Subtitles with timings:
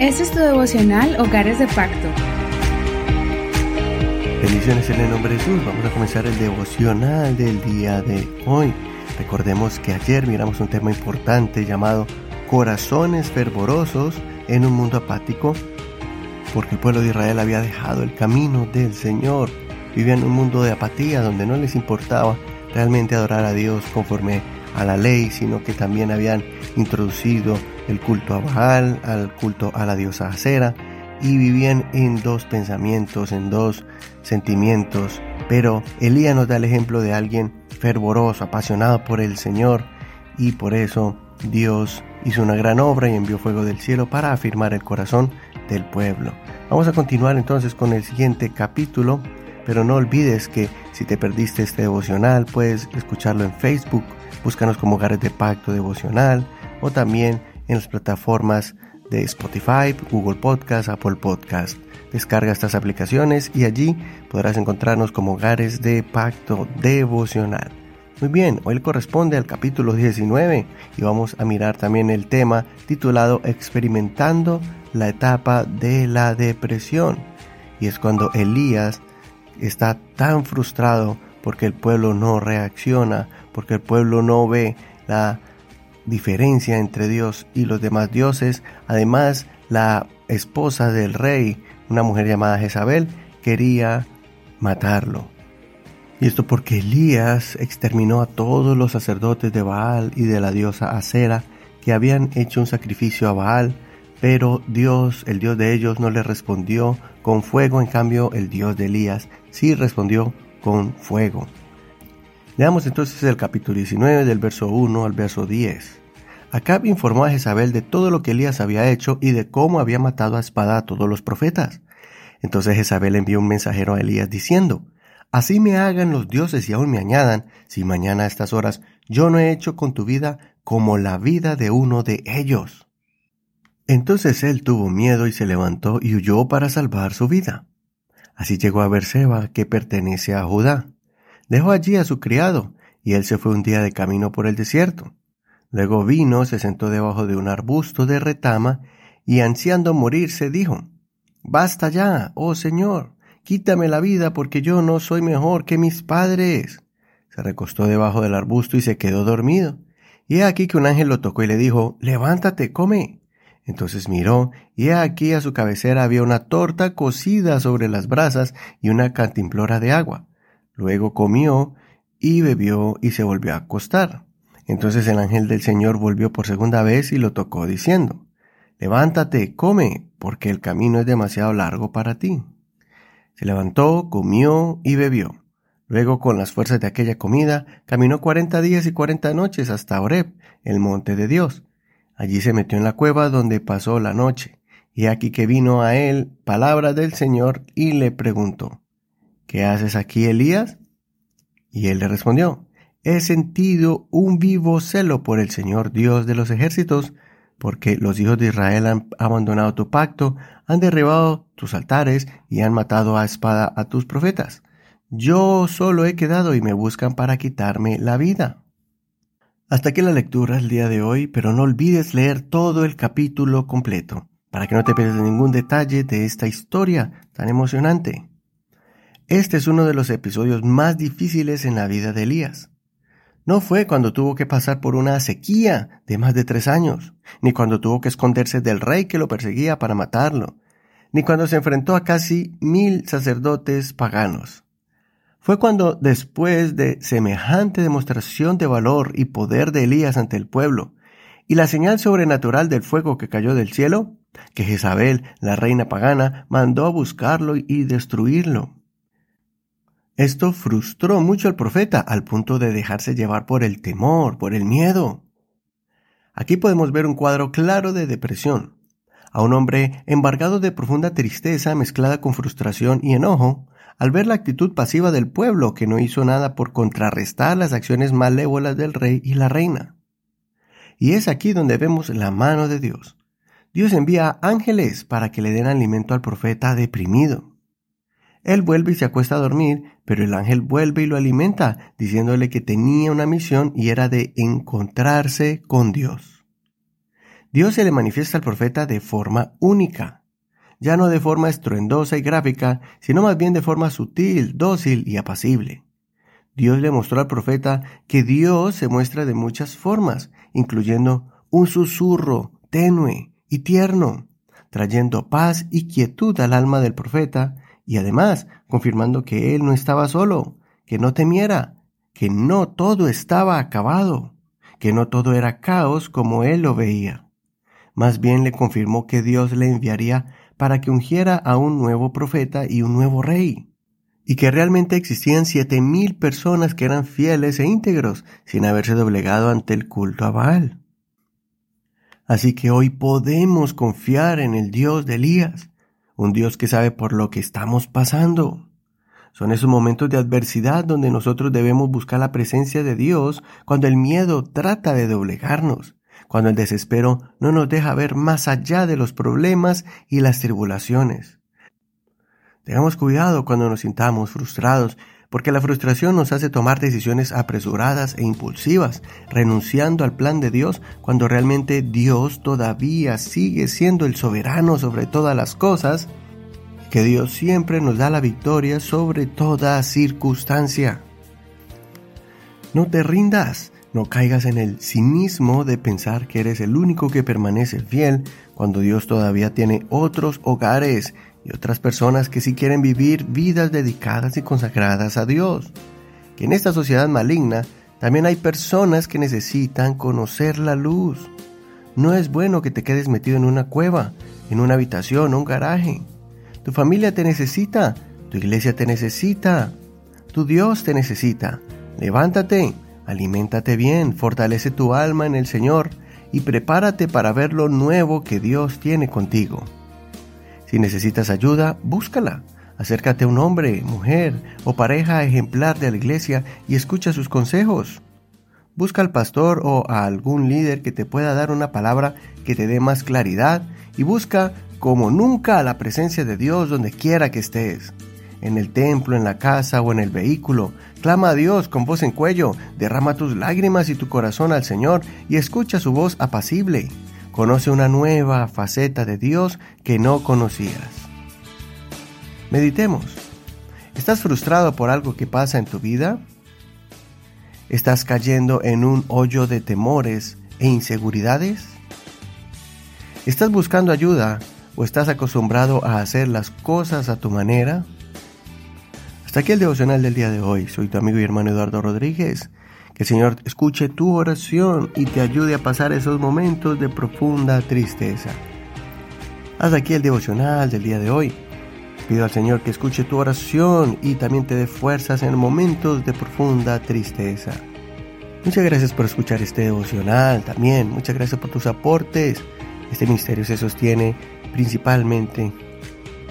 [0.00, 2.08] Este es tu devocional Hogares de Pacto.
[4.40, 5.62] Bendiciones en el nombre de Jesús.
[5.66, 8.72] Vamos a comenzar el devocional del día de hoy.
[9.18, 12.06] Recordemos que ayer miramos un tema importante llamado
[12.48, 14.14] corazones fervorosos
[14.48, 15.52] en un mundo apático,
[16.54, 19.50] porque el pueblo de Israel había dejado el camino del Señor.
[19.94, 22.38] Vivía en un mundo de apatía donde no les importaba
[22.72, 24.40] realmente adorar a Dios conforme
[24.74, 26.42] a la ley, sino que también habían
[26.74, 27.58] introducido
[27.90, 30.74] el culto a Baal, al culto a la diosa Acera,
[31.20, 33.84] y vivían en dos pensamientos, en dos
[34.22, 35.20] sentimientos.
[35.48, 39.84] Pero Elías nos da el ejemplo de alguien fervoroso, apasionado por el Señor,
[40.38, 41.16] y por eso
[41.50, 45.30] Dios hizo una gran obra y envió fuego del cielo para afirmar el corazón
[45.68, 46.32] del pueblo.
[46.70, 49.20] Vamos a continuar entonces con el siguiente capítulo,
[49.66, 54.04] pero no olvides que si te perdiste este devocional puedes escucharlo en Facebook,
[54.44, 56.46] búscanos como Hogares de Pacto Devocional
[56.80, 57.40] o también
[57.70, 58.74] en las plataformas
[59.10, 61.78] de Spotify, Google Podcast, Apple Podcast.
[62.12, 63.96] Descarga estas aplicaciones y allí
[64.28, 67.70] podrás encontrarnos como Hogares de Pacto Devocional.
[68.20, 73.40] Muy bien, hoy corresponde al capítulo 19 y vamos a mirar también el tema titulado
[73.44, 74.60] Experimentando
[74.92, 77.18] la etapa de la depresión.
[77.78, 79.00] Y es cuando Elías
[79.60, 84.74] está tan frustrado porque el pueblo no reacciona, porque el pueblo no ve
[85.06, 85.38] la
[86.06, 88.62] diferencia entre Dios y los demás dioses.
[88.86, 93.08] Además, la esposa del rey, una mujer llamada Jezabel,
[93.42, 94.06] quería
[94.58, 95.28] matarlo.
[96.20, 100.96] Y esto porque Elías exterminó a todos los sacerdotes de Baal y de la diosa
[100.96, 101.44] Acera
[101.80, 103.74] que habían hecho un sacrificio a Baal,
[104.20, 108.76] pero Dios, el Dios de ellos, no le respondió con fuego, en cambio el Dios
[108.76, 111.46] de Elías sí respondió con fuego.
[112.60, 115.98] Leamos entonces el capítulo 19 del verso 1 al verso 10.
[116.52, 119.98] Acab informó a Jezabel de todo lo que Elías había hecho y de cómo había
[119.98, 121.80] matado a espada a todos los profetas.
[122.42, 124.84] Entonces Jezabel envió un mensajero a Elías diciendo,
[125.32, 129.30] Así me hagan los dioses y aún me añadan, si mañana a estas horas yo
[129.30, 132.88] no he hecho con tu vida como la vida de uno de ellos.
[133.86, 137.64] Entonces él tuvo miedo y se levantó y huyó para salvar su vida.
[138.34, 140.88] Así llegó a Berseba, que pertenece a Judá.
[141.50, 144.54] Dejó allí a su criado, y él se fue un día de camino por el
[144.54, 145.14] desierto.
[145.72, 148.82] Luego vino, se sentó debajo de un arbusto de retama,
[149.26, 150.88] y ansiando morirse dijo,
[151.42, 156.84] Basta ya, oh Señor, quítame la vida porque yo no soy mejor que mis padres.
[157.34, 159.76] Se recostó debajo del arbusto y se quedó dormido.
[160.28, 163.22] Y he aquí que un ángel lo tocó y le dijo, Levántate, come.
[163.64, 168.54] Entonces miró, y he aquí a su cabecera había una torta cocida sobre las brasas
[168.80, 170.28] y una cantimplora de agua.
[170.74, 171.74] Luego comió
[172.18, 174.24] y bebió y se volvió a acostar.
[174.66, 178.26] Entonces el ángel del Señor volvió por segunda vez y lo tocó diciendo,
[178.78, 182.42] Levántate, come, porque el camino es demasiado largo para ti.
[183.34, 185.44] Se levantó, comió y bebió.
[185.86, 190.32] Luego, con las fuerzas de aquella comida, caminó cuarenta días y cuarenta noches hasta Oreb,
[190.62, 191.64] el monte de Dios.
[192.14, 194.60] Allí se metió en la cueva donde pasó la noche.
[194.94, 198.79] Y aquí que vino a él palabra del Señor y le preguntó,
[199.50, 200.78] ¿Qué haces aquí, Elías?
[201.72, 202.68] Y él le respondió,
[203.02, 207.14] He sentido un vivo celo por el Señor Dios de los ejércitos,
[207.58, 210.36] porque los hijos de Israel han abandonado tu pacto,
[210.68, 214.62] han derribado tus altares y han matado a espada a tus profetas.
[215.08, 218.62] Yo solo he quedado y me buscan para quitarme la vida.
[219.68, 223.66] Hasta aquí la lectura el día de hoy, pero no olvides leer todo el capítulo
[223.66, 228.29] completo, para que no te pierdas ningún detalle de esta historia tan emocionante.
[229.30, 232.68] Este es uno de los episodios más difíciles en la vida de Elías.
[233.46, 237.52] No fue cuando tuvo que pasar por una sequía de más de tres años, ni
[237.52, 240.56] cuando tuvo que esconderse del rey que lo perseguía para matarlo,
[241.12, 244.64] ni cuando se enfrentó a casi mil sacerdotes paganos.
[245.38, 250.92] Fue cuando, después de semejante demostración de valor y poder de Elías ante el pueblo,
[251.46, 254.16] y la señal sobrenatural del fuego que cayó del cielo,
[254.54, 258.79] que Jezabel, la reina pagana, mandó a buscarlo y destruirlo.
[260.20, 264.66] Esto frustró mucho al profeta al punto de dejarse llevar por el temor, por el
[264.66, 265.24] miedo.
[266.34, 268.76] Aquí podemos ver un cuadro claro de depresión.
[269.32, 274.34] A un hombre embargado de profunda tristeza mezclada con frustración y enojo, al ver la
[274.34, 279.22] actitud pasiva del pueblo que no hizo nada por contrarrestar las acciones malévolas del rey
[279.24, 279.96] y la reina.
[280.98, 283.16] Y es aquí donde vemos la mano de Dios.
[283.72, 287.49] Dios envía ángeles para que le den alimento al profeta deprimido.
[288.42, 292.48] Él vuelve y se acuesta a dormir, pero el ángel vuelve y lo alimenta, diciéndole
[292.48, 296.46] que tenía una misión y era de encontrarse con Dios.
[297.52, 300.24] Dios se le manifiesta al profeta de forma única,
[300.78, 305.18] ya no de forma estruendosa y gráfica, sino más bien de forma sutil, dócil y
[305.18, 305.84] apacible.
[306.56, 312.52] Dios le mostró al profeta que Dios se muestra de muchas formas, incluyendo un susurro
[312.70, 314.28] tenue y tierno,
[314.70, 317.56] trayendo paz y quietud al alma del profeta
[317.90, 320.56] y además confirmando que él no estaba solo,
[320.86, 321.74] que no temiera,
[322.12, 324.36] que no todo estaba acabado,
[324.78, 327.28] que no todo era caos como él lo veía.
[327.96, 330.26] Más bien le confirmó que Dios le enviaría
[330.56, 333.74] para que ungiera a un nuevo profeta y un nuevo rey,
[334.24, 339.50] y que realmente existían siete mil personas que eran fieles e íntegros sin haberse doblegado
[339.50, 340.80] ante el culto a Baal.
[342.24, 345.69] Así que hoy podemos confiar en el Dios de Elías,
[346.22, 348.68] un Dios que sabe por lo que estamos pasando.
[349.32, 353.96] Son esos momentos de adversidad donde nosotros debemos buscar la presencia de Dios cuando el
[353.96, 355.96] miedo trata de doblegarnos
[356.30, 361.39] cuando el desespero no nos deja ver más allá de los problemas y las tribulaciones.
[362.70, 364.96] Tengamos cuidado cuando nos sintamos frustrados,
[365.28, 370.80] porque la frustración nos hace tomar decisiones apresuradas e impulsivas, renunciando al plan de Dios
[371.00, 376.06] cuando realmente Dios todavía sigue siendo el soberano sobre todas las cosas,
[376.92, 381.00] que Dios siempre nos da la victoria sobre toda circunstancia.
[382.72, 387.24] No te rindas, no caigas en el cinismo de pensar que eres el único que
[387.24, 388.22] permanece fiel
[388.54, 391.14] cuando Dios todavía tiene otros hogares
[391.44, 395.72] y otras personas que sí quieren vivir vidas dedicadas y consagradas a Dios.
[396.36, 397.64] Que en esta sociedad maligna
[397.98, 401.30] también hay personas que necesitan conocer la luz.
[401.96, 404.12] No es bueno que te quedes metido en una cueva,
[404.50, 406.02] en una habitación o un garaje.
[406.62, 407.94] Tu familia te necesita,
[408.30, 409.72] tu iglesia te necesita,
[410.32, 411.60] tu Dios te necesita.
[411.98, 412.74] Levántate
[413.10, 415.90] Aliméntate bien, fortalece tu alma en el Señor
[416.30, 419.64] y prepárate para ver lo nuevo que Dios tiene contigo.
[420.70, 422.44] Si necesitas ayuda, búscala.
[422.78, 428.02] Acércate a un hombre, mujer o pareja ejemplar de la iglesia y escucha sus consejos.
[428.76, 432.14] Busca al pastor o a algún líder que te pueda dar una palabra
[432.44, 433.62] que te dé más claridad
[433.96, 437.92] y busca como nunca la presencia de Dios donde quiera que estés
[438.40, 440.72] en el templo, en la casa o en el vehículo.
[441.02, 445.00] Clama a Dios con voz en cuello, derrama tus lágrimas y tu corazón al Señor
[445.28, 446.88] y escucha su voz apacible.
[447.40, 450.90] Conoce una nueva faceta de Dios que no conocías.
[452.50, 453.06] Meditemos.
[453.94, 456.18] ¿Estás frustrado por algo que pasa en tu vida?
[457.70, 461.64] ¿Estás cayendo en un hoyo de temores e inseguridades?
[463.24, 464.38] ¿Estás buscando ayuda
[464.76, 467.86] o estás acostumbrado a hacer las cosas a tu manera?
[469.24, 470.68] Hasta aquí el devocional del día de hoy.
[470.68, 472.50] Soy tu amigo y hermano Eduardo Rodríguez.
[473.00, 477.62] Que el Señor escuche tu oración y te ayude a pasar esos momentos de profunda
[477.62, 478.28] tristeza.
[479.58, 481.32] Hasta aquí el devocional del día de hoy.
[482.10, 486.12] Pido al Señor que escuche tu oración y también te dé fuerzas en momentos de
[486.12, 487.52] profunda tristeza.
[488.44, 490.90] Muchas gracias por escuchar este devocional también.
[490.90, 492.44] Muchas gracias por tus aportes.
[492.92, 494.14] Este ministerio se sostiene
[494.52, 495.50] principalmente